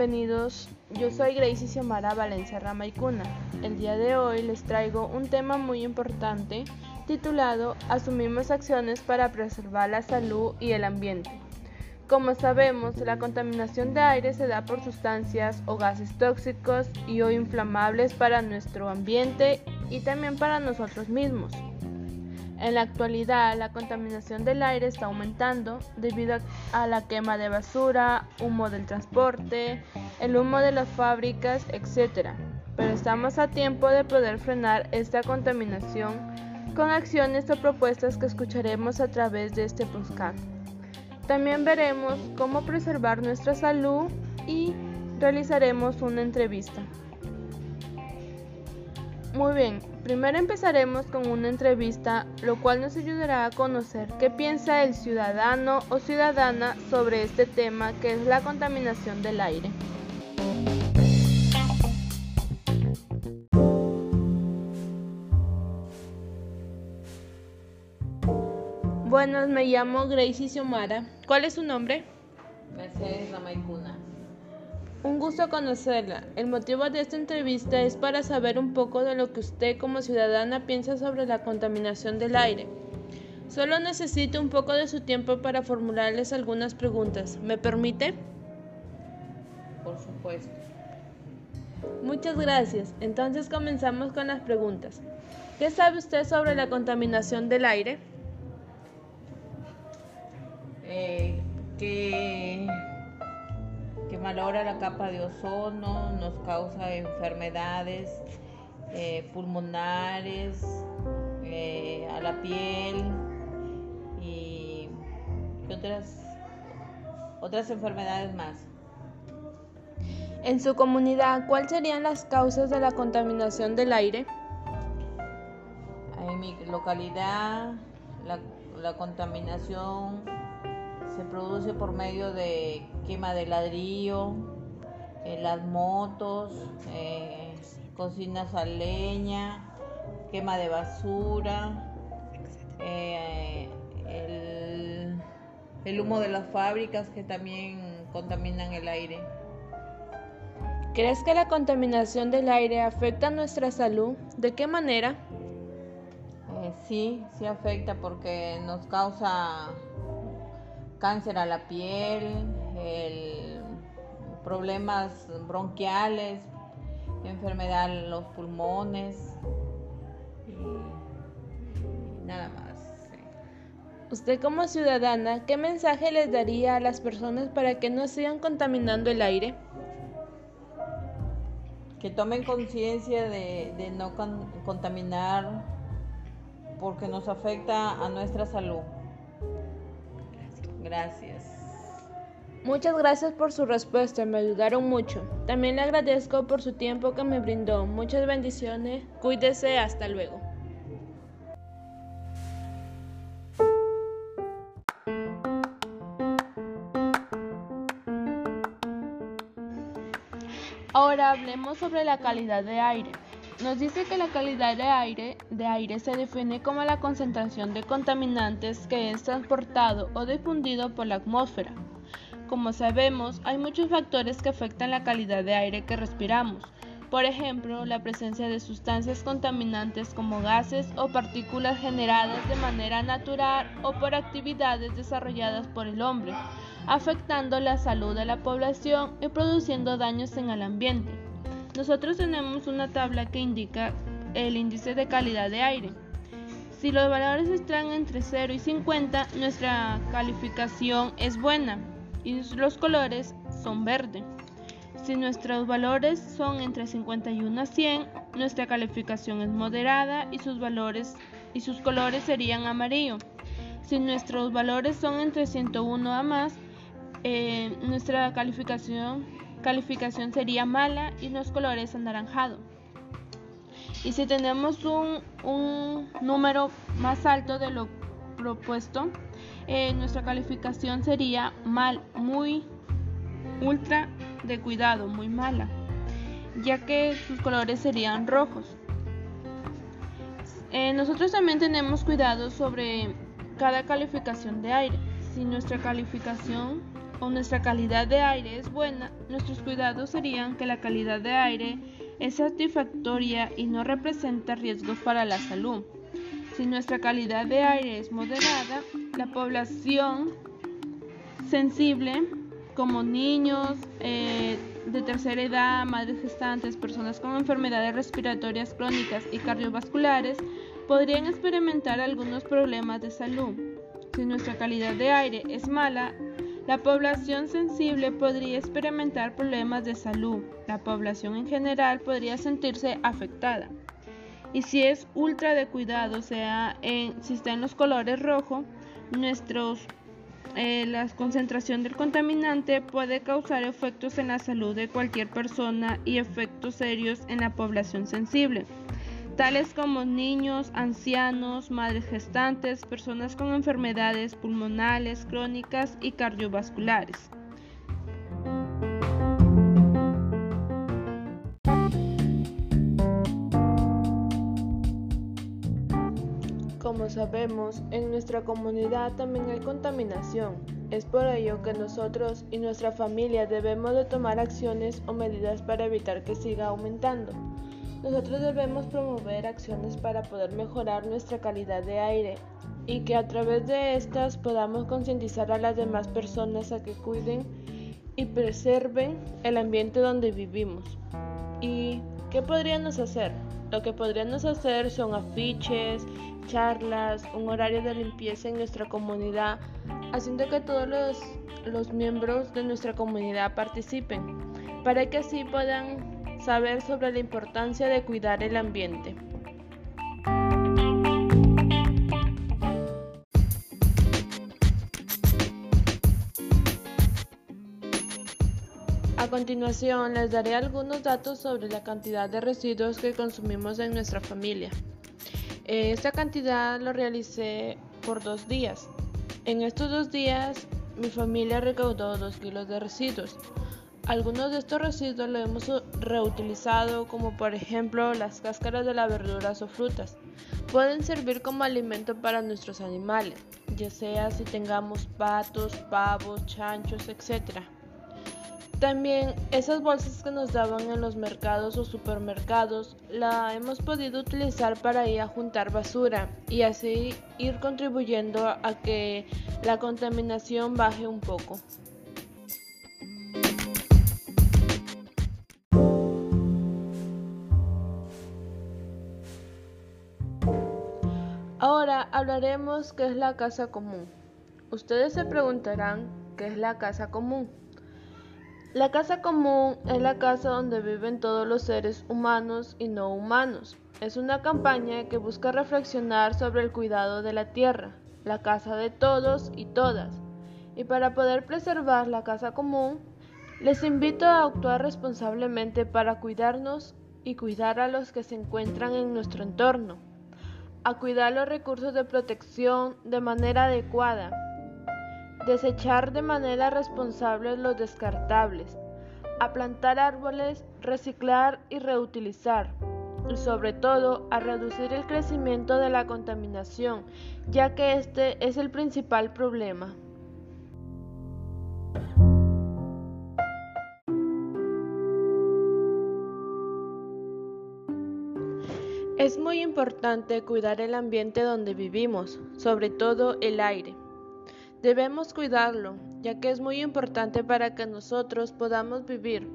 bienvenidos. 0.00 0.70
Yo 0.98 1.10
soy 1.10 1.34
Gracie 1.34 1.68
Xiomara 1.68 2.14
Valencia 2.14 2.58
Ramaicuna. 2.58 3.22
El 3.62 3.76
día 3.76 3.98
de 3.98 4.16
hoy 4.16 4.40
les 4.40 4.62
traigo 4.62 5.06
un 5.06 5.28
tema 5.28 5.58
muy 5.58 5.84
importante 5.84 6.64
titulado 7.06 7.76
Asumimos 7.90 8.50
acciones 8.50 9.02
para 9.02 9.30
preservar 9.30 9.90
la 9.90 10.00
salud 10.00 10.54
y 10.58 10.72
el 10.72 10.84
ambiente. 10.84 11.30
Como 12.08 12.34
sabemos, 12.34 12.96
la 12.96 13.18
contaminación 13.18 13.92
de 13.92 14.00
aire 14.00 14.32
se 14.32 14.46
da 14.46 14.64
por 14.64 14.82
sustancias 14.82 15.62
o 15.66 15.76
gases 15.76 16.16
tóxicos 16.16 16.86
y 17.06 17.20
o 17.20 17.30
inflamables 17.30 18.14
para 18.14 18.40
nuestro 18.40 18.88
ambiente 18.88 19.60
y 19.90 20.00
también 20.00 20.38
para 20.38 20.60
nosotros 20.60 21.10
mismos. 21.10 21.52
En 22.60 22.74
la 22.74 22.82
actualidad, 22.82 23.56
la 23.56 23.72
contaminación 23.72 24.44
del 24.44 24.62
aire 24.62 24.86
está 24.86 25.06
aumentando 25.06 25.78
debido 25.96 26.36
a 26.72 26.86
la 26.86 27.08
quema 27.08 27.38
de 27.38 27.48
basura, 27.48 28.28
humo 28.42 28.68
del 28.68 28.84
transporte, 28.84 29.82
el 30.20 30.36
humo 30.36 30.58
de 30.58 30.70
las 30.70 30.86
fábricas, 30.88 31.64
etc. 31.72 32.28
Pero 32.76 32.92
estamos 32.92 33.38
a 33.38 33.48
tiempo 33.48 33.88
de 33.88 34.04
poder 34.04 34.38
frenar 34.38 34.88
esta 34.92 35.22
contaminación 35.22 36.14
con 36.76 36.90
acciones 36.90 37.48
o 37.48 37.56
propuestas 37.56 38.18
que 38.18 38.26
escucharemos 38.26 39.00
a 39.00 39.08
través 39.08 39.54
de 39.54 39.64
este 39.64 39.86
podcast. 39.86 40.38
También 41.26 41.64
veremos 41.64 42.18
cómo 42.36 42.60
preservar 42.62 43.22
nuestra 43.22 43.54
salud 43.54 44.10
y 44.46 44.74
realizaremos 45.18 46.02
una 46.02 46.20
entrevista. 46.20 46.82
Muy 49.34 49.54
bien, 49.54 49.78
primero 50.02 50.38
empezaremos 50.38 51.06
con 51.06 51.28
una 51.28 51.48
entrevista, 51.48 52.26
lo 52.42 52.60
cual 52.60 52.80
nos 52.80 52.96
ayudará 52.96 53.46
a 53.46 53.50
conocer 53.50 54.08
qué 54.18 54.28
piensa 54.28 54.82
el 54.82 54.92
ciudadano 54.92 55.80
o 55.88 56.00
ciudadana 56.00 56.76
sobre 56.90 57.22
este 57.22 57.46
tema 57.46 57.92
que 58.00 58.14
es 58.14 58.26
la 58.26 58.40
contaminación 58.40 59.22
del 59.22 59.40
aire. 59.40 59.70
Buenas, 69.04 69.48
me 69.48 69.64
llamo 69.64 70.08
Gracie 70.08 70.48
Xiomara. 70.48 71.06
¿Cuál 71.26 71.44
es 71.44 71.54
su 71.54 71.62
nombre? 71.62 72.04
Mercedes 72.76 73.30
Ramaicuna. 73.30 73.96
Un 75.02 75.18
gusto 75.18 75.48
conocerla. 75.48 76.24
El 76.36 76.48
motivo 76.48 76.90
de 76.90 77.00
esta 77.00 77.16
entrevista 77.16 77.80
es 77.80 77.96
para 77.96 78.22
saber 78.22 78.58
un 78.58 78.74
poco 78.74 79.02
de 79.02 79.14
lo 79.14 79.32
que 79.32 79.40
usted 79.40 79.78
como 79.78 80.02
ciudadana 80.02 80.66
piensa 80.66 80.98
sobre 80.98 81.24
la 81.24 81.42
contaminación 81.42 82.18
del 82.18 82.36
aire. 82.36 82.66
Solo 83.48 83.80
necesito 83.80 84.38
un 84.38 84.50
poco 84.50 84.74
de 84.74 84.86
su 84.86 85.00
tiempo 85.00 85.38
para 85.38 85.62
formularles 85.62 86.34
algunas 86.34 86.74
preguntas. 86.74 87.38
¿Me 87.42 87.56
permite? 87.56 88.12
Por 89.82 89.98
supuesto. 89.98 90.50
Muchas 92.02 92.36
gracias. 92.36 92.92
Entonces 93.00 93.48
comenzamos 93.48 94.12
con 94.12 94.26
las 94.26 94.40
preguntas. 94.42 95.00
¿Qué 95.58 95.70
sabe 95.70 95.98
usted 95.98 96.24
sobre 96.24 96.54
la 96.54 96.68
contaminación 96.68 97.48
del 97.48 97.64
aire? 97.64 97.98
Eh, 100.84 101.40
que 101.78 102.66
que 104.20 104.24
malogra 104.24 104.64
la 104.64 104.78
capa 104.78 105.10
de 105.10 105.20
ozono, 105.20 106.12
nos 106.12 106.34
causa 106.44 106.94
enfermedades 106.94 108.10
eh, 108.92 109.28
pulmonares, 109.32 110.62
eh, 111.44 112.06
a 112.12 112.20
la 112.20 112.40
piel 112.42 113.02
y 114.20 114.88
otras, 115.72 116.22
otras 117.40 117.70
enfermedades 117.70 118.34
más. 118.34 118.66
En 120.42 120.60
su 120.60 120.74
comunidad, 120.74 121.46
¿cuáles 121.46 121.70
serían 121.70 122.02
las 122.02 122.24
causas 122.24 122.70
de 122.70 122.80
la 122.80 122.92
contaminación 122.92 123.76
del 123.76 123.92
aire? 123.92 124.26
En 126.28 126.40
mi 126.40 126.56
localidad, 126.66 127.72
la, 128.26 128.38
la 128.76 128.96
contaminación 128.96 130.22
se 131.16 131.24
produce 131.24 131.74
por 131.74 131.92
medio 131.92 132.32
de 132.32 132.86
quema 133.06 133.34
de 133.34 133.46
ladrillo, 133.46 134.32
en 135.24 135.42
las 135.42 135.62
motos, 135.64 136.52
eh, 136.92 137.54
cocinas 137.96 138.54
a 138.54 138.64
leña, 138.64 139.64
quema 140.30 140.56
de 140.56 140.68
basura, 140.68 141.94
eh, 142.78 143.68
el, 144.08 145.20
el 145.84 146.00
humo 146.00 146.20
de 146.20 146.28
las 146.28 146.46
fábricas 146.46 147.08
que 147.10 147.22
también 147.22 148.06
contaminan 148.12 148.72
el 148.72 148.88
aire. 148.88 149.20
¿Crees 150.94 151.22
que 151.22 151.34
la 151.34 151.46
contaminación 151.46 152.30
del 152.30 152.48
aire 152.48 152.80
afecta 152.80 153.28
a 153.28 153.30
nuestra 153.30 153.70
salud? 153.70 154.16
¿De 154.36 154.54
qué 154.54 154.66
manera? 154.66 155.16
Eh, 156.62 156.72
sí, 156.86 157.24
sí 157.38 157.46
afecta 157.46 157.94
porque 157.94 158.60
nos 158.66 158.84
causa 158.86 159.68
cáncer 161.00 161.38
a 161.38 161.46
la 161.46 161.66
piel, 161.66 162.44
problemas 164.44 165.26
bronquiales, 165.48 166.40
enfermedad 167.24 167.90
en 167.90 168.10
los 168.10 168.24
pulmones 168.36 169.36
y, 170.46 170.54
nada 172.26 172.48
más. 172.50 173.08
Usted 174.10 174.40
como 174.40 174.66
ciudadana, 174.66 175.46
¿qué 175.46 175.56
mensaje 175.56 176.10
les 176.10 176.32
daría 176.32 176.76
a 176.76 176.80
las 176.80 177.00
personas 177.00 177.48
para 177.48 177.78
que 177.78 177.90
no 177.90 178.08
sigan 178.08 178.38
contaminando 178.38 179.10
el 179.10 179.22
aire? 179.22 179.54
Que 182.00 182.10
tomen 182.10 182.42
conciencia 182.44 183.28
de, 183.28 183.72
de, 183.76 183.90
no 183.90 184.12
contaminar 184.64 185.64
porque 186.80 187.06
nos 187.06 187.28
afecta 187.28 188.04
a 188.04 188.08
nuestra 188.08 188.46
salud. 188.46 188.80
Gracias. 190.90 191.56
Muchas 192.64 192.96
gracias 192.96 193.32
por 193.32 193.52
su 193.52 193.64
respuesta, 193.64 194.24
me 194.24 194.38
ayudaron 194.38 194.88
mucho. 194.88 195.22
También 195.46 195.76
le 195.76 195.82
agradezco 195.82 196.48
por 196.48 196.60
su 196.62 196.72
tiempo 196.72 197.14
que 197.14 197.22
me 197.22 197.38
brindó. 197.38 197.86
Muchas 197.86 198.26
bendiciones. 198.26 199.04
Cuídese, 199.20 199.78
hasta 199.78 200.08
luego. 200.08 200.40
Ahora 210.92 211.30
hablemos 211.30 211.78
sobre 211.78 212.02
la 212.02 212.18
calidad 212.18 212.64
de 212.64 212.80
aire. 212.80 213.12
Nos 213.62 213.78
dice 213.78 214.06
que 214.06 214.16
la 214.16 214.28
calidad 214.28 214.74
de 214.74 215.66
aire, 215.66 215.98
se 215.98 216.16
define 216.16 216.62
como 216.62 216.82
la 216.82 216.98
concentración 216.98 217.74
de 217.74 217.82
contaminantes 217.82 218.86
que 218.86 219.10
es 219.10 219.22
transportado 219.22 220.08
o 220.14 220.24
difundido 220.24 220.94
por 220.94 221.06
la 221.06 221.16
atmósfera. 221.16 221.74
Como 222.48 222.72
sabemos, 222.72 223.42
hay 223.44 223.58
muchos 223.58 223.90
factores 223.90 224.40
que 224.40 224.48
afectan 224.48 224.90
la 224.90 225.04
calidad 225.04 225.44
de 225.44 225.54
aire 225.54 225.84
que 225.84 225.96
respiramos. 225.96 226.62
Por 227.10 227.26
ejemplo, 227.26 227.84
la 227.84 228.02
presencia 228.02 228.48
de 228.48 228.60
sustancias 228.60 229.22
contaminantes 229.22 230.14
como 230.14 230.40
gases 230.40 230.88
o 230.96 231.08
partículas 231.08 231.78
generadas 231.78 232.48
de 232.48 232.56
manera 232.56 233.02
natural 233.02 233.70
o 233.82 233.92
por 233.92 234.14
actividades 234.14 234.96
desarrolladas 234.96 235.66
por 235.66 235.86
el 235.86 236.00
hombre, 236.00 236.32
afectando 236.86 237.60
la 237.60 237.76
salud 237.76 238.14
de 238.14 238.24
la 238.24 238.38
población 238.38 239.18
y 239.20 239.28
produciendo 239.28 239.98
daños 239.98 240.34
en 240.38 240.48
el 240.48 240.62
ambiente. 240.62 241.29
Nosotros 241.76 242.16
tenemos 242.16 242.66
una 242.66 242.88
tabla 242.88 243.26
que 243.26 243.38
indica 243.38 243.92
el 244.34 244.56
índice 244.56 244.94
de 244.94 245.06
calidad 245.06 245.50
de 245.50 245.62
aire. 245.62 245.90
Si 246.80 246.90
los 246.90 247.08
valores 247.08 247.48
están 247.48 247.92
entre 247.92 248.22
0 248.22 248.54
y 248.54 248.58
50, 248.58 249.28
nuestra 249.36 250.00
calificación 250.10 251.12
es 251.16 251.40
buena 251.40 251.78
y 252.24 252.42
los 252.54 252.76
colores 252.76 253.34
son 253.62 253.84
verde. 253.84 254.24
Si 255.02 255.14
nuestros 255.14 255.66
valores 255.66 256.18
son 256.18 256.60
entre 256.60 256.86
51 256.86 257.60
a 257.60 257.66
100, 257.66 258.06
nuestra 258.34 258.66
calificación 258.66 259.40
es 259.40 259.48
moderada 259.48 260.26
y 260.30 260.38
sus 260.38 260.58
y 261.54 261.60
sus 261.60 261.80
colores 261.80 262.24
serían 262.24 262.64
amarillo. 262.64 263.18
Si 263.82 263.98
nuestros 263.98 264.52
valores 264.52 264.96
son 264.96 265.20
entre 265.20 265.46
101 265.46 266.12
a 266.12 266.22
más, 266.22 266.54
eh, 267.24 267.76
nuestra 267.82 268.32
calificación 268.32 269.24
calificación 269.60 270.32
sería 270.32 270.64
mala 270.64 271.12
y 271.20 271.28
los 271.28 271.50
colores 271.50 271.94
anaranjado. 271.94 272.58
Y 274.04 274.12
si 274.12 274.26
tenemos 274.26 274.84
un, 274.84 275.20
un 275.44 276.08
número 276.20 276.70
más 276.98 277.26
alto 277.26 277.58
de 277.58 277.70
lo 277.70 277.88
propuesto, 278.36 279.10
eh, 279.66 279.92
nuestra 279.94 280.22
calificación 280.22 281.04
sería 281.04 281.52
mal, 281.64 282.02
muy 282.14 282.64
ultra 283.60 284.08
de 284.42 284.60
cuidado, 284.60 285.06
muy 285.06 285.28
mala, 285.28 285.68
ya 286.62 286.84
que 286.86 287.14
sus 287.28 287.40
colores 287.40 287.80
serían 287.80 288.26
rojos. 288.26 288.76
Eh, 290.72 290.92
nosotros 290.92 291.32
también 291.32 291.58
tenemos 291.58 292.04
cuidado 292.04 292.50
sobre 292.50 293.14
cada 293.58 293.84
calificación 293.84 294.62
de 294.62 294.72
aire. 294.72 294.98
Si 295.34 295.44
nuestra 295.44 295.78
calificación 295.78 296.80
nuestra 297.28 297.60
calidad 297.60 298.06
de 298.06 298.20
aire 298.20 298.56
es 298.56 298.72
buena, 298.72 299.10
nuestros 299.28 299.58
cuidados 299.58 300.10
serían 300.10 300.56
que 300.56 300.64
la 300.64 300.80
calidad 300.80 301.20
de 301.20 301.32
aire 301.32 301.78
es 302.18 302.36
satisfactoria 302.36 303.50
y 303.56 303.66
no 303.66 303.84
representa 303.84 304.54
riesgos 304.54 304.98
para 304.98 305.26
la 305.26 305.38
salud. 305.38 305.84
Si 306.56 306.64
nuestra 306.64 306.98
calidad 306.98 307.46
de 307.46 307.62
aire 307.62 307.98
es 307.98 308.10
moderada, 308.10 308.82
la 309.18 309.26
población 309.26 310.30
sensible, 311.48 312.22
como 312.74 313.02
niños 313.02 313.76
eh, 314.00 314.56
de 314.86 315.02
tercera 315.02 315.42
edad, 315.42 315.84
madres 315.84 316.22
gestantes, 316.22 316.76
personas 316.76 317.20
con 317.20 317.36
enfermedades 317.36 317.94
respiratorias 317.94 318.72
crónicas 318.72 319.24
y 319.30 319.38
cardiovasculares, 319.38 320.38
podrían 320.88 321.26
experimentar 321.26 322.00
algunos 322.00 322.44
problemas 322.44 323.00
de 323.00 323.10
salud. 323.10 323.54
Si 324.14 324.24
nuestra 324.24 324.56
calidad 324.56 324.94
de 324.94 325.10
aire 325.10 325.42
es 325.48 325.68
mala, 325.68 326.14
la 326.70 326.78
población 326.78 327.48
sensible 327.48 328.12
podría 328.12 328.56
experimentar 328.56 329.34
problemas 329.34 329.84
de 329.84 329.96
salud. 329.96 330.44
La 330.68 330.78
población 330.78 331.34
en 331.34 331.48
general 331.48 331.98
podría 331.98 332.38
sentirse 332.38 333.00
afectada. 333.02 333.68
Y 334.52 334.62
si 334.62 334.84
es 334.84 335.08
ultra 335.16 335.54
de 335.54 335.66
cuidado, 335.66 336.22
sea, 336.22 336.76
en, 336.82 337.20
si 337.24 337.34
está 337.34 337.52
en 337.52 337.60
los 337.60 337.74
colores 337.74 338.20
rojo, 338.20 338.62
nuestros 339.10 339.80
eh, 340.54 340.86
la 340.86 341.08
concentración 341.08 341.82
del 341.82 341.96
contaminante 341.96 342.80
puede 342.80 343.18
causar 343.18 343.64
efectos 343.64 344.18
en 344.18 344.28
la 344.28 344.38
salud 344.38 344.76
de 344.76 344.88
cualquier 344.88 345.28
persona 345.28 345.98
y 346.04 346.18
efectos 346.18 346.76
serios 346.76 347.22
en 347.26 347.40
la 347.40 347.50
población 347.50 348.06
sensible, 348.06 348.64
tales 349.40 349.72
como 349.72 350.04
niños, 350.04 350.70
ancianos, 350.74 351.70
madres 351.70 352.04
gestantes, 352.04 352.84
personas 352.84 353.34
con 353.34 353.54
enfermedades 353.54 354.34
pulmonales, 354.34 355.24
crónicas 355.24 355.96
y 356.02 356.12
cardiovasculares. 356.12 357.16
Como 366.82 367.08
sabemos, 367.08 367.82
en 367.92 368.10
nuestra 368.10 368.42
comunidad 368.44 369.14
también 369.14 369.48
hay 369.48 369.60
contaminación. 369.60 370.56
Es 370.90 371.06
por 371.06 371.26
ello 371.26 371.62
que 371.62 371.72
nosotros 371.72 372.44
y 372.50 372.58
nuestra 372.58 372.92
familia 372.92 373.46
debemos 373.46 373.94
de 373.94 374.04
tomar 374.04 374.38
acciones 374.38 375.02
o 375.06 375.14
medidas 375.14 375.62
para 375.62 375.86
evitar 375.86 376.24
que 376.24 376.34
siga 376.34 376.66
aumentando. 376.66 377.49
Nosotros 378.02 378.40
debemos 378.40 378.86
promover 378.86 379.46
acciones 379.46 379.96
para 379.98 380.22
poder 380.22 380.52
mejorar 380.52 381.06
nuestra 381.06 381.38
calidad 381.38 381.82
de 381.82 381.98
aire 381.98 382.34
y 382.86 383.00
que 383.00 383.14
a 383.14 383.28
través 383.28 383.66
de 383.66 383.94
estas 383.94 384.38
podamos 384.38 384.86
concientizar 384.86 385.52
a 385.52 385.58
las 385.58 385.76
demás 385.76 386.08
personas 386.08 386.72
a 386.72 386.82
que 386.82 386.92
cuiden 386.92 387.44
y 388.16 388.24
preserven 388.24 389.18
el 389.42 389.58
ambiente 389.58 390.00
donde 390.00 390.32
vivimos. 390.32 390.98
¿Y 391.60 392.00
qué 392.30 392.40
podríamos 392.40 392.98
hacer? 392.98 393.32
Lo 393.70 393.82
que 393.82 393.92
podríamos 393.92 394.46
hacer 394.46 394.90
son 394.90 395.14
afiches, 395.14 396.06
charlas, 396.46 397.22
un 397.34 397.50
horario 397.50 397.82
de 397.82 397.94
limpieza 397.94 398.48
en 398.48 398.56
nuestra 398.56 398.88
comunidad, 398.88 399.60
haciendo 400.12 400.48
que 400.48 400.60
todos 400.60 400.88
los, 400.88 401.18
los 401.66 401.92
miembros 401.92 402.52
de 402.54 402.64
nuestra 402.64 402.94
comunidad 402.94 403.54
participen, 403.54 404.38
para 404.84 405.08
que 405.08 405.18
así 405.18 405.44
puedan 405.44 406.09
saber 406.40 406.82
sobre 406.82 407.12
la 407.12 407.18
importancia 407.18 407.86
de 407.86 408.02
cuidar 408.02 408.42
el 408.42 408.56
ambiente. 408.56 409.14
A 419.16 419.28
continuación 419.28 420.14
les 420.14 420.30
daré 420.30 420.54
algunos 420.54 421.02
datos 421.02 421.40
sobre 421.40 421.68
la 421.68 421.84
cantidad 421.84 422.28
de 422.28 422.40
residuos 422.40 422.98
que 422.98 423.12
consumimos 423.12 423.78
en 423.78 423.92
nuestra 423.92 424.20
familia. 424.20 424.70
Eh, 425.66 425.92
esta 425.92 426.10
cantidad 426.10 426.80
lo 426.80 426.92
realicé 426.92 427.76
por 428.04 428.22
dos 428.22 428.48
días. 428.48 428.88
En 429.44 429.62
estos 429.62 429.90
dos 429.90 430.10
días 430.10 430.66
mi 430.96 431.10
familia 431.10 431.60
recaudó 431.60 432.16
dos 432.16 432.36
kilos 432.38 432.66
de 432.66 432.80
residuos. 432.80 433.36
Algunos 434.10 434.50
de 434.50 434.58
estos 434.58 434.80
residuos 434.80 435.28
los 435.28 435.44
hemos 435.44 435.82
reutilizado 436.00 437.06
como 437.06 437.36
por 437.36 437.54
ejemplo 437.54 438.12
las 438.12 438.40
cáscaras 438.40 438.84
de 438.84 438.92
las 438.92 439.08
verduras 439.08 439.62
o 439.62 439.68
frutas. 439.68 440.16
Pueden 440.72 441.04
servir 441.04 441.42
como 441.42 441.62
alimento 441.62 442.16
para 442.16 442.42
nuestros 442.42 442.80
animales, 442.80 443.38
ya 443.76 443.88
sea 443.88 444.32
si 444.32 444.42
tengamos 444.42 445.06
patos, 445.06 445.76
pavos, 445.90 446.44
chanchos, 446.46 447.06
etc. 447.08 447.60
También 448.80 449.36
esas 449.52 449.80
bolsas 449.80 450.24
que 450.24 450.32
nos 450.32 450.52
daban 450.52 450.90
en 450.90 451.00
los 451.00 451.14
mercados 451.14 451.76
o 451.76 451.84
supermercados 451.84 452.96
la 453.10 453.54
hemos 453.54 453.78
podido 453.78 454.18
utilizar 454.18 454.76
para 454.76 455.06
ir 455.06 455.20
a 455.20 455.28
juntar 455.28 455.70
basura 455.70 456.28
y 456.48 456.62
así 456.62 457.14
ir 457.38 457.60
contribuyendo 457.60 458.48
a 458.48 458.74
que 458.82 459.28
la 459.62 459.78
contaminación 459.78 460.74
baje 460.74 461.06
un 461.06 461.20
poco. 461.20 461.60
Hablaremos 472.30 472.92
qué 472.92 473.06
es 473.06 473.16
la 473.16 473.36
casa 473.36 473.72
común. 473.72 474.06
Ustedes 474.70 475.14
se 475.14 475.24
preguntarán 475.24 476.08
qué 476.36 476.46
es 476.46 476.56
la 476.56 476.78
casa 476.78 477.10
común. 477.10 477.50
La 478.72 478.92
casa 478.92 479.20
común 479.20 479.78
es 479.88 480.00
la 480.00 480.18
casa 480.18 480.50
donde 480.50 480.80
viven 480.80 481.18
todos 481.18 481.44
los 481.44 481.62
seres 481.62 482.04
humanos 482.08 482.76
y 482.78 482.86
no 482.86 483.12
humanos. 483.12 483.76
Es 484.00 484.16
una 484.16 484.42
campaña 484.42 485.08
que 485.08 485.16
busca 485.16 485.50
reflexionar 485.50 486.34
sobre 486.34 486.62
el 486.62 486.70
cuidado 486.70 487.22
de 487.22 487.32
la 487.32 487.52
tierra, 487.52 487.96
la 488.22 488.42
casa 488.42 488.76
de 488.76 488.90
todos 488.90 489.50
y 489.56 489.66
todas. 489.66 490.22
Y 490.76 490.84
para 490.84 491.14
poder 491.14 491.46
preservar 491.46 492.06
la 492.06 492.22
casa 492.22 492.52
común, 492.52 493.00
les 493.60 493.82
invito 493.82 494.24
a 494.24 494.44
actuar 494.44 494.80
responsablemente 494.82 495.84
para 495.84 496.20
cuidarnos 496.20 496.94
y 497.24 497.34
cuidar 497.34 497.80
a 497.80 497.88
los 497.88 498.12
que 498.12 498.22
se 498.22 498.36
encuentran 498.36 498.94
en 498.94 499.12
nuestro 499.12 499.42
entorno, 499.42 500.09
a 500.84 500.94
cuidar 500.94 501.32
los 501.32 501.48
recursos 501.48 501.94
de 501.94 502.04
protección 502.04 502.96
de 503.04 503.20
manera 503.20 503.64
adecuada 503.64 504.30
desechar 505.46 506.12
de 506.12 506.22
manera 506.22 506.70
responsable 506.70 507.56
los 507.56 507.76
descartables, 507.76 508.78
a 509.40 509.52
plantar 509.52 509.98
árboles, 509.98 510.64
reciclar 510.80 511.60
y 511.70 511.78
reutilizar, 511.78 512.72
y 513.28 513.36
sobre 513.36 513.72
todo 513.72 514.26
a 514.30 514.40
reducir 514.40 514.92
el 514.92 515.06
crecimiento 515.06 515.78
de 515.78 515.90
la 515.90 516.06
contaminación, 516.06 517.04
ya 517.48 517.74
que 517.74 517.94
este 517.94 518.44
es 518.44 518.56
el 518.56 518.70
principal 518.70 519.32
problema. 519.32 519.94
Es 529.20 529.36
muy 529.36 529.60
importante 529.60 530.40
cuidar 530.40 530.80
el 530.80 530.94
ambiente 530.94 531.42
donde 531.42 531.74
vivimos, 531.74 532.40
sobre 532.56 532.88
todo 532.88 533.36
el 533.42 533.60
aire. 533.60 533.94
Debemos 534.80 535.34
cuidarlo, 535.34 535.96
ya 536.22 536.40
que 536.40 536.48
es 536.48 536.58
muy 536.58 536.80
importante 536.80 537.44
para 537.44 537.74
que 537.74 537.84
nosotros 537.84 538.52
podamos 538.52 539.04
vivir. 539.04 539.46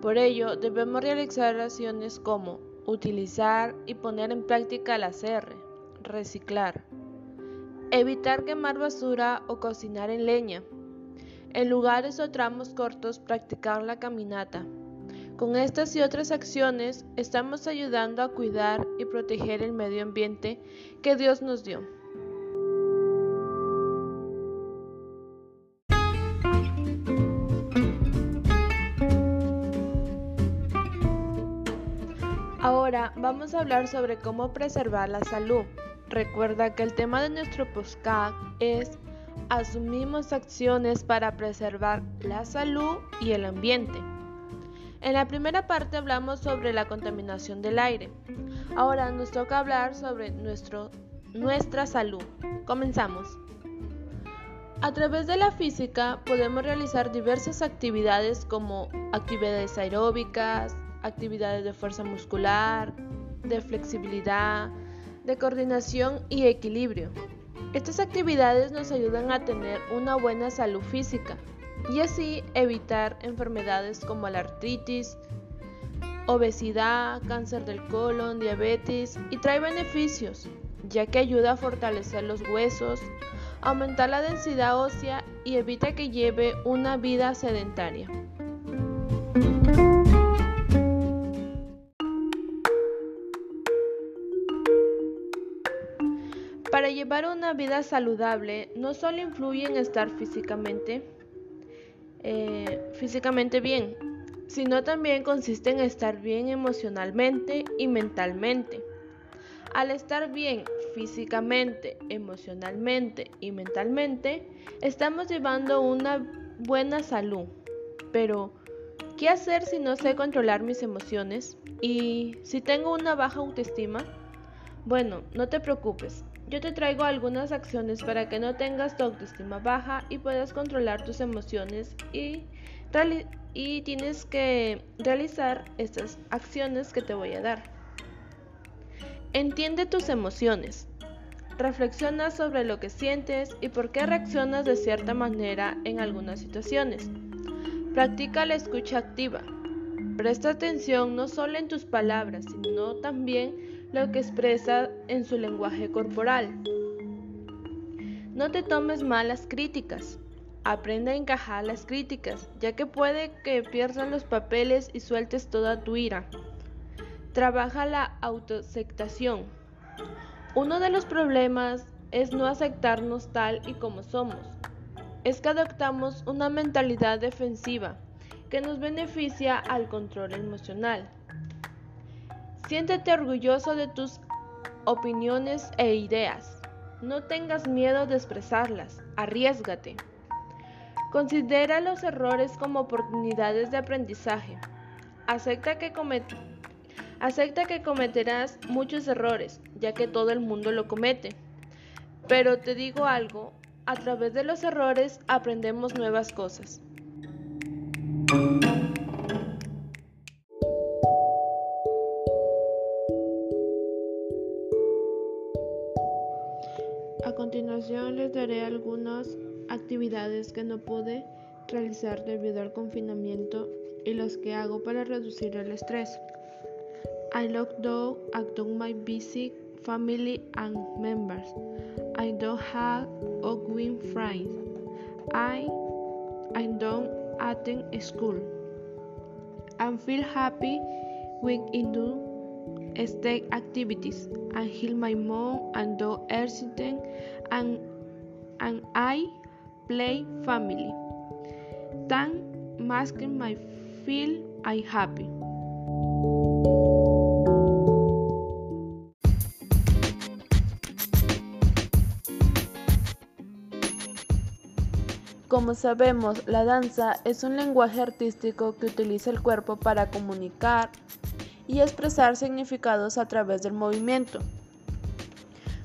Por 0.00 0.18
ello, 0.18 0.54
debemos 0.54 1.02
realizar 1.02 1.58
acciones 1.58 2.20
como 2.20 2.60
utilizar 2.86 3.74
y 3.86 3.94
poner 3.94 4.30
en 4.30 4.46
práctica 4.46 4.94
el 4.94 5.02
ACR, 5.02 5.56
reciclar, 6.04 6.84
evitar 7.90 8.44
quemar 8.44 8.78
basura 8.78 9.42
o 9.48 9.58
cocinar 9.58 10.10
en 10.10 10.26
leña. 10.26 10.62
En 11.54 11.68
lugares 11.68 12.20
o 12.20 12.30
tramos 12.30 12.68
cortos, 12.68 13.18
practicar 13.18 13.82
la 13.82 13.98
caminata. 13.98 14.64
Con 15.38 15.54
estas 15.54 15.94
y 15.94 16.02
otras 16.02 16.32
acciones 16.32 17.06
estamos 17.16 17.68
ayudando 17.68 18.24
a 18.24 18.28
cuidar 18.28 18.84
y 18.98 19.04
proteger 19.04 19.62
el 19.62 19.72
medio 19.72 20.02
ambiente 20.02 20.60
que 21.00 21.14
Dios 21.14 21.42
nos 21.42 21.62
dio. 21.62 21.80
Ahora 32.60 33.12
vamos 33.16 33.54
a 33.54 33.60
hablar 33.60 33.86
sobre 33.86 34.18
cómo 34.18 34.52
preservar 34.52 35.08
la 35.08 35.22
salud. 35.22 35.62
Recuerda 36.08 36.74
que 36.74 36.82
el 36.82 36.94
tema 36.94 37.22
de 37.22 37.30
nuestro 37.30 37.72
podcast 37.72 38.34
es 38.58 38.98
Asumimos 39.50 40.32
acciones 40.32 41.04
para 41.04 41.36
preservar 41.36 42.02
la 42.22 42.44
salud 42.44 42.96
y 43.20 43.30
el 43.30 43.44
ambiente. 43.44 44.02
En 45.00 45.12
la 45.12 45.28
primera 45.28 45.66
parte 45.68 45.96
hablamos 45.96 46.40
sobre 46.40 46.72
la 46.72 46.88
contaminación 46.88 47.62
del 47.62 47.78
aire. 47.78 48.10
Ahora 48.76 49.10
nos 49.12 49.30
toca 49.30 49.60
hablar 49.60 49.94
sobre 49.94 50.30
nuestro, 50.30 50.90
nuestra 51.34 51.86
salud. 51.86 52.22
Comenzamos. 52.64 53.38
A 54.80 54.92
través 54.92 55.26
de 55.26 55.36
la 55.36 55.52
física 55.52 56.20
podemos 56.26 56.64
realizar 56.64 57.12
diversas 57.12 57.62
actividades 57.62 58.44
como 58.44 58.88
actividades 59.12 59.78
aeróbicas, 59.78 60.76
actividades 61.02 61.64
de 61.64 61.72
fuerza 61.72 62.02
muscular, 62.02 62.92
de 63.42 63.60
flexibilidad, 63.60 64.70
de 65.24 65.38
coordinación 65.38 66.24
y 66.28 66.46
equilibrio. 66.46 67.10
Estas 67.72 68.00
actividades 68.00 68.72
nos 68.72 68.90
ayudan 68.90 69.30
a 69.30 69.44
tener 69.44 69.80
una 69.94 70.16
buena 70.16 70.50
salud 70.50 70.80
física 70.80 71.36
y 71.90 72.00
así 72.00 72.42
evitar 72.54 73.18
enfermedades 73.22 74.04
como 74.04 74.28
la 74.28 74.40
artritis, 74.40 75.16
obesidad, 76.26 77.22
cáncer 77.26 77.64
del 77.64 77.84
colon, 77.88 78.38
diabetes 78.38 79.18
y 79.30 79.38
trae 79.38 79.60
beneficios, 79.60 80.46
ya 80.88 81.06
que 81.06 81.18
ayuda 81.18 81.52
a 81.52 81.56
fortalecer 81.56 82.24
los 82.24 82.42
huesos, 82.48 83.00
aumentar 83.62 84.10
la 84.10 84.20
densidad 84.20 84.78
ósea 84.78 85.24
y 85.44 85.56
evita 85.56 85.94
que 85.94 86.10
lleve 86.10 86.54
una 86.64 86.96
vida 86.96 87.34
sedentaria. 87.34 88.08
Para 96.70 96.90
llevar 96.90 97.26
una 97.26 97.54
vida 97.54 97.82
saludable 97.82 98.70
no 98.76 98.92
solo 98.92 99.22
influye 99.22 99.64
en 99.64 99.78
estar 99.78 100.10
físicamente, 100.10 101.02
eh, 102.22 102.80
físicamente 102.94 103.60
bien, 103.60 103.96
sino 104.48 104.82
también 104.82 105.22
consiste 105.22 105.70
en 105.70 105.80
estar 105.80 106.20
bien 106.20 106.48
emocionalmente 106.48 107.64
y 107.78 107.86
mentalmente. 107.86 108.82
Al 109.74 109.90
estar 109.90 110.32
bien 110.32 110.64
físicamente, 110.94 111.96
emocionalmente 112.08 113.30
y 113.40 113.52
mentalmente, 113.52 114.42
estamos 114.82 115.28
llevando 115.28 115.80
una 115.80 116.26
buena 116.58 117.02
salud. 117.02 117.46
Pero, 118.12 118.50
¿qué 119.16 119.28
hacer 119.28 119.62
si 119.62 119.78
no 119.78 119.96
sé 119.96 120.16
controlar 120.16 120.62
mis 120.62 120.82
emociones? 120.82 121.56
¿Y 121.80 122.36
si 122.42 122.60
tengo 122.60 122.92
una 122.94 123.14
baja 123.14 123.40
autoestima? 123.40 124.04
Bueno, 124.84 125.22
no 125.34 125.48
te 125.48 125.60
preocupes. 125.60 126.24
Yo 126.48 126.62
te 126.62 126.72
traigo 126.72 127.04
algunas 127.04 127.52
acciones 127.52 128.02
para 128.02 128.30
que 128.30 128.40
no 128.40 128.54
tengas 128.54 128.96
tu 128.96 129.04
autoestima 129.04 129.58
baja 129.58 130.04
y 130.08 130.16
puedas 130.16 130.54
controlar 130.54 131.04
tus 131.04 131.20
emociones 131.20 131.94
y, 132.14 132.44
y 133.52 133.82
tienes 133.82 134.24
que 134.24 134.82
realizar 134.98 135.66
estas 135.76 136.18
acciones 136.30 136.94
que 136.94 137.02
te 137.02 137.12
voy 137.12 137.34
a 137.34 137.42
dar. 137.42 137.64
Entiende 139.34 139.84
tus 139.84 140.08
emociones. 140.08 140.88
Reflexiona 141.58 142.30
sobre 142.30 142.64
lo 142.64 142.80
que 142.80 142.88
sientes 142.88 143.54
y 143.60 143.68
por 143.68 143.92
qué 143.92 144.06
reaccionas 144.06 144.64
de 144.64 144.76
cierta 144.76 145.12
manera 145.12 145.76
en 145.84 146.00
algunas 146.00 146.40
situaciones. 146.40 147.10
Practica 147.92 148.46
la 148.46 148.54
escucha 148.54 148.96
activa. 148.96 149.42
Presta 150.16 150.50
atención 150.50 151.14
no 151.14 151.28
solo 151.28 151.58
en 151.58 151.68
tus 151.68 151.84
palabras, 151.84 152.46
sino 152.46 152.94
también 152.96 153.67
lo 153.92 154.12
que 154.12 154.18
expresa 154.18 154.90
en 155.08 155.24
su 155.24 155.38
lenguaje 155.38 155.90
corporal. 155.90 156.50
No 158.34 158.50
te 158.50 158.62
tomes 158.62 159.02
malas 159.02 159.46
críticas. 159.48 160.18
Aprende 160.64 161.12
a 161.12 161.16
encajar 161.16 161.64
las 161.64 161.86
críticas, 161.86 162.50
ya 162.60 162.72
que 162.72 162.84
puede 162.84 163.32
que 163.42 163.62
pierdas 163.62 164.10
los 164.10 164.24
papeles 164.24 164.90
y 164.92 165.00
sueltes 165.00 165.48
toda 165.48 165.80
tu 165.80 165.96
ira. 165.96 166.28
Trabaja 167.32 167.86
la 167.86 168.18
autoaceptación. 168.20 169.44
Uno 170.54 170.80
de 170.80 170.90
los 170.90 171.06
problemas 171.06 171.86
es 172.10 172.32
no 172.32 172.46
aceptarnos 172.46 173.32
tal 173.32 173.62
y 173.66 173.74
como 173.74 174.02
somos. 174.02 174.46
Es 175.24 175.40
que 175.40 175.48
adoptamos 175.48 176.22
una 176.26 176.48
mentalidad 176.48 177.18
defensiva 177.18 177.96
que 178.50 178.60
nos 178.60 178.80
beneficia 178.80 179.58
al 179.58 179.88
control 179.88 180.32
emocional. 180.34 181.08
Siéntete 182.66 183.12
orgulloso 183.12 183.74
de 183.76 183.88
tus 183.88 184.20
opiniones 184.84 185.70
e 185.78 185.94
ideas. 185.94 186.60
No 187.00 187.22
tengas 187.22 187.68
miedo 187.68 188.06
de 188.06 188.16
expresarlas. 188.16 189.00
Arriesgate. 189.16 189.96
Considera 191.12 191.80
los 191.80 192.02
errores 192.02 192.52
como 192.58 192.80
oportunidades 192.80 193.70
de 193.70 193.76
aprendizaje. 193.76 194.58
Acepta 195.26 195.78
que 195.78 195.92
Acepta 197.20 197.64
que 197.64 197.82
cometerás 197.82 198.58
muchos 198.68 199.08
errores, 199.08 199.60
ya 199.78 199.92
que 199.92 200.06
todo 200.06 200.30
el 200.30 200.40
mundo 200.40 200.72
lo 200.72 200.86
comete. 200.86 201.30
Pero 202.28 202.58
te 202.58 202.74
digo 202.74 203.06
algo, 203.06 203.52
a 203.86 203.94
través 203.94 204.34
de 204.34 204.44
los 204.44 204.62
errores 204.62 205.20
aprendemos 205.26 205.94
nuevas 205.94 206.32
cosas. 206.32 206.80
Que 220.58 220.64
no 220.64 220.78
pude 220.78 221.24
realizar 221.68 222.24
debido 222.24 222.60
al 222.60 222.72
confinamiento 222.72 223.68
y 224.04 224.14
las 224.14 224.36
que 224.38 224.54
hago 224.54 224.82
para 224.82 225.04
reducir 225.04 225.54
el 225.54 225.70
estrés. 225.70 226.18
I 227.32 227.46
look 227.46 227.68
down 227.80 228.16
at 228.32 228.58
my 228.66 228.92
busy 228.92 229.52
family 229.84 230.42
and 230.56 230.76
members. 230.98 231.46
I 232.16 232.32
don't 232.32 232.60
have 232.74 233.06
outgoing 233.44 234.00
friends. 234.12 234.50
I 235.32 235.64
I 236.56 236.66
don't 236.80 237.08
attend 237.38 237.84
school. 238.02 238.42
I 239.78 239.96
feel 239.96 240.24
happy 240.24 240.80
when 241.40 241.68
I 241.72 243.42
activities. 243.52 244.28
I 244.56 244.64
heal 244.64 244.96
my 244.96 245.14
mom 245.14 245.70
and 245.76 246.00
do 246.00 246.18
everything 246.30 247.00
and 247.52 247.78
and 248.58 248.82
I 248.96 249.24
play 249.88 250.26
family. 250.44 250.92
Then 252.08 252.76
masking 252.78 253.36
my 253.36 253.56
feel 254.04 254.44
I 254.64 254.84
happy. 254.88 255.28
Como 265.48 265.74
sabemos, 265.74 266.46
la 266.46 266.64
danza 266.64 267.20
es 267.24 267.42
un 267.42 267.56
lenguaje 267.56 268.02
artístico 268.02 268.76
que 268.76 268.86
utiliza 268.86 269.30
el 269.30 269.40
cuerpo 269.40 269.76
para 269.76 270.10
comunicar 270.10 270.90
y 271.66 271.80
expresar 271.80 272.36
significados 272.36 273.16
a 273.16 273.26
través 273.26 273.62
del 273.62 273.72
movimiento. 273.72 274.40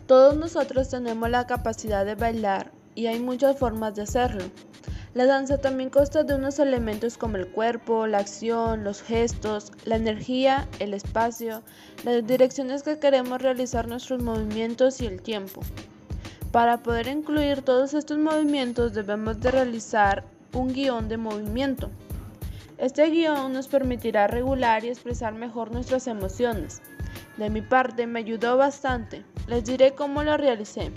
Todos 0.06 0.36
nosotros 0.36 0.90
tenemos 0.90 1.30
la 1.30 1.48
capacidad 1.48 2.06
de 2.06 2.16
bailar 2.16 2.72
y 2.96 3.08
hay 3.08 3.20
muchas 3.20 3.58
formas 3.58 3.96
de 3.96 4.04
hacerlo. 4.04 4.44
La 5.14 5.26
danza 5.28 5.60
también 5.60 5.92
consta 5.92 6.24
de 6.24 6.34
unos 6.34 6.58
elementos 6.58 7.18
como 7.18 7.38
el 7.38 7.48
cuerpo, 7.48 8.08
la 8.08 8.18
acción, 8.18 8.84
los 8.84 9.04
gestos, 9.04 9.72
la 9.86 9.96
energía, 9.96 10.68
el 10.80 10.96
espacio, 10.96 11.62
las 12.04 12.26
direcciones 12.26 12.82
que 12.82 12.98
queremos 12.98 13.42
realizar 13.42 13.88
nuestros 13.88 14.24
movimientos 14.24 15.02
y 15.02 15.06
el 15.06 15.22
tiempo. 15.22 15.62
Para 16.52 16.82
poder 16.82 17.08
incluir 17.08 17.62
todos 17.62 17.94
estos 17.94 18.18
movimientos 18.18 18.94
debemos 18.94 19.40
de 19.40 19.52
realizar 19.52 20.24
un 20.54 20.74
guion 20.74 21.10
de 21.10 21.18
movimiento. 21.18 21.92
Este 22.80 23.08
guion 23.10 23.54
nos 23.54 23.68
permitirá 23.68 24.28
regular 24.28 24.84
y 24.84 24.90
expresar 24.90 25.34
mejor 25.34 25.72
nuestras 25.72 26.08
emociones. 26.08 26.82
De 27.38 27.50
mi 27.50 27.62
parte 27.62 28.08
me 28.08 28.20
ayudó 28.20 28.58
bastante. 28.58 29.24
Les 29.48 29.64
diré 29.64 29.94
cómo 29.94 30.24
lo 30.24 30.38
realicé. 30.38 30.92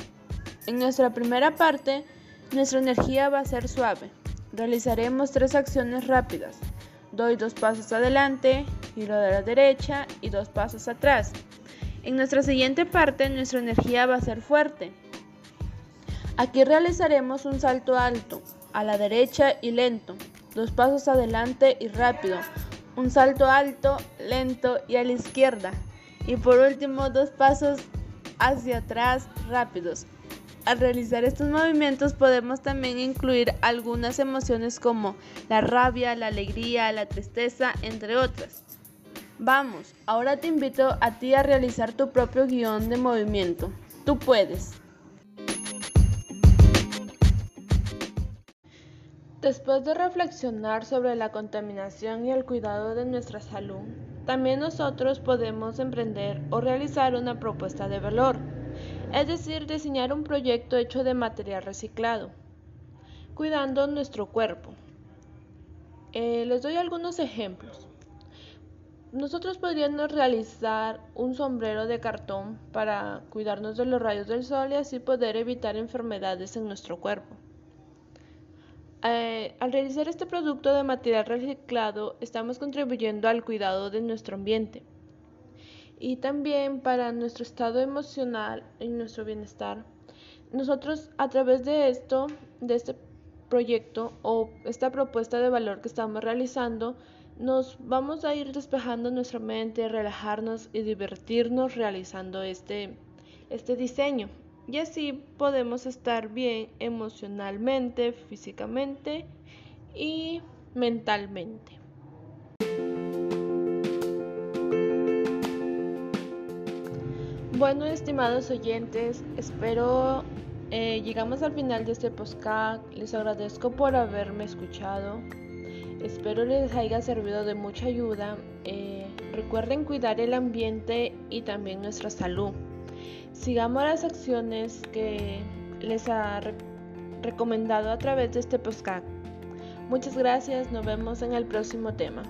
En 0.67 0.81
nuestra 0.81 1.11
primera 1.15 1.55
parte, 1.55 2.05
nuestra 2.53 2.81
energía 2.81 3.29
va 3.29 3.39
a 3.39 3.45
ser 3.45 3.69
suave. 3.69 4.11
Realizaremos 4.53 5.31
tres 5.31 5.55
acciones 5.55 6.09
rápidas. 6.09 6.57
Doy 7.13 7.37
dos 7.37 7.55
pasos 7.55 7.93
adelante, 7.93 8.67
giro 8.97 9.17
de 9.17 9.31
la 9.31 9.43
derecha 9.43 10.09
y 10.21 10.31
dos 10.31 10.49
pasos 10.49 10.89
atrás. 10.89 11.33
En 12.03 12.17
nuestra 12.17 12.43
siguiente 12.43 12.85
parte, 12.85 13.31
nuestra 13.31 13.61
energía 13.61 14.07
va 14.07 14.17
a 14.17 14.21
ser 14.21 14.43
fuerte. 14.43 14.93
Aquí 16.37 16.65
realizaremos 16.65 17.45
un 17.45 17.61
salto 17.61 17.97
alto, 17.97 18.43
a 18.73 18.83
la 18.83 18.99
derecha 18.99 19.55
y 19.63 19.71
lento, 19.71 20.17
dos 20.55 20.73
pasos 20.73 21.07
adelante 21.07 21.77
y 21.81 21.89
rápido, 21.89 22.39
un 22.97 23.11
salto 23.11 23.47
alto, 23.47 23.97
lento 24.19 24.79
y 24.89 24.97
a 24.97 25.05
la 25.05 25.13
izquierda, 25.13 25.73
y 26.27 26.37
por 26.37 26.59
último 26.59 27.09
dos 27.09 27.31
pasos 27.31 27.81
hacia 28.39 28.79
atrás 28.79 29.29
rápidos. 29.49 30.07
Al 30.67 30.81
realizar 30.81 31.23
estos 31.23 31.49
movimientos 31.49 32.13
podemos 32.13 32.61
también 32.61 32.99
incluir 32.99 33.55
algunas 33.61 34.19
emociones 34.19 34.81
como 34.81 35.15
la 35.49 35.61
rabia, 35.61 36.17
la 36.17 36.27
alegría, 36.27 36.91
la 36.91 37.07
tristeza, 37.07 37.73
entre 37.83 38.17
otras. 38.17 38.65
Vamos, 39.39 39.95
ahora 40.07 40.39
te 40.39 40.49
invito 40.49 40.99
a 41.01 41.21
ti 41.21 41.35
a 41.35 41.45
realizar 41.45 41.93
tu 41.93 42.11
propio 42.11 42.49
guion 42.49 42.89
de 42.89 42.97
movimiento. 42.97 43.71
Tú 44.05 44.19
puedes. 44.19 44.73
Después 49.41 49.85
de 49.85 49.95
reflexionar 49.95 50.85
sobre 50.85 51.15
la 51.15 51.31
contaminación 51.31 52.27
y 52.27 52.33
el 52.33 52.45
cuidado 52.45 52.97
de 52.97 53.05
nuestra 53.05 53.39
salud, 53.39 53.83
también 54.25 54.59
nosotros 54.59 55.21
podemos 55.21 55.79
emprender 55.79 56.43
o 56.51 56.61
realizar 56.61 57.15
una 57.15 57.39
propuesta 57.39 57.87
de 57.87 58.01
valor, 58.01 58.39
es 59.13 59.27
decir, 59.27 59.67
diseñar 59.67 60.13
un 60.13 60.25
proyecto 60.25 60.77
hecho 60.77 61.05
de 61.05 61.15
material 61.15 61.63
reciclado, 61.63 62.31
cuidando 63.35 63.87
nuestro 63.87 64.27
cuerpo. 64.27 64.71
Eh, 66.13 66.45
les 66.47 66.63
doy 66.63 66.77
algunos 66.77 67.19
ejemplos. 67.19 67.87
Nosotros 69.13 69.59
podríamos 69.59 70.11
realizar 70.13 71.01
un 71.15 71.35
sombrero 71.35 71.87
de 71.87 72.01
cartón 72.01 72.59
para 72.73 73.23
cuidarnos 73.31 73.77
de 73.77 73.87
los 73.87 74.03
rayos 74.03 74.27
del 74.27 74.45
sol 74.45 74.73
y 74.73 74.75
así 74.75 74.99
poder 74.99 75.37
evitar 75.37 75.77
enfermedades 75.77 76.57
en 76.57 76.67
nuestro 76.67 76.99
cuerpo. 76.99 77.37
Eh, 79.05 79.55
al 79.61 79.73
realizar 79.73 80.09
este 80.09 80.27
producto 80.27 80.73
de 80.75 80.83
material 80.83 81.27
reciclado, 81.27 82.17
estamos 82.21 82.59
contribuyendo 82.59 83.29
al 83.29 83.45
cuidado 83.45 83.91
de 83.91 84.01
nuestro 84.01 84.35
ambiente 84.35 84.83
y 85.99 86.17
también 86.17 86.81
para 86.81 87.13
nuestro 87.13 87.43
estado 87.43 87.81
emocional 87.81 88.65
y 88.81 88.89
nuestro 88.89 89.25
bienestar. 89.25 89.85
Nosotros 90.53 91.11
a 91.19 91.29
través 91.29 91.65
de 91.65 91.89
esto, 91.89 92.27
de 92.61 92.75
este 92.75 92.97
proyecto 93.49 94.13
o 94.23 94.51
esta 94.65 94.91
propuesta 94.91 95.41
de 95.41 95.51
valor 95.51 95.81
que 95.81 95.89
estamos 95.89 96.23
realizando, 96.23 96.97
nos 97.39 97.77
vamos 97.81 98.25
a 98.25 98.35
ir 98.35 98.53
despejando 98.53 99.11
nuestra 99.11 99.39
mente, 99.39 99.89
relajarnos 99.89 100.71
y 100.73 100.83
divertirnos 100.83 101.75
realizando 101.75 102.43
este, 102.43 102.97
este 103.51 103.77
diseño 103.77 104.29
y 104.69 104.79
así 104.79 105.13
podemos 105.13 105.87
estar 105.87 106.29
bien 106.29 106.69
emocionalmente, 106.79 108.13
físicamente 108.13 109.27
y 109.95 110.43
mentalmente. 110.75 111.76
Bueno, 117.59 117.87
estimados 117.87 118.51
oyentes, 118.51 119.25
espero 119.39 120.25
eh, 120.71 121.01
llegamos 121.01 121.43
al 121.43 121.53
final 121.53 121.87
de 121.87 121.93
este 121.93 122.11
podcast. 122.11 122.83
Les 122.93 123.15
agradezco 123.15 123.71
por 123.71 123.97
haberme 123.97 124.45
escuchado. 124.45 125.23
Espero 126.03 126.45
les 126.45 126.75
haya 126.75 127.01
servido 127.01 127.47
de 127.47 127.55
mucha 127.55 127.87
ayuda. 127.87 128.37
Eh, 128.65 129.07
recuerden 129.33 129.85
cuidar 129.85 130.21
el 130.21 130.35
ambiente 130.35 131.15
y 131.31 131.41
también 131.41 131.81
nuestra 131.81 132.11
salud. 132.11 132.51
Sigamos 133.33 133.85
las 133.85 134.05
acciones 134.05 134.83
que 134.93 135.41
les 135.81 136.11
ha 136.11 136.43
recomendado 137.23 137.91
a 137.91 137.97
través 137.97 138.33
de 138.33 138.41
este 138.41 138.59
podcast. 138.59 139.07
Muchas 139.89 140.15
gracias, 140.15 140.71
nos 140.73 140.85
vemos 140.85 141.23
en 141.23 141.33
el 141.33 141.47
próximo 141.47 141.95
tema. 141.95 142.23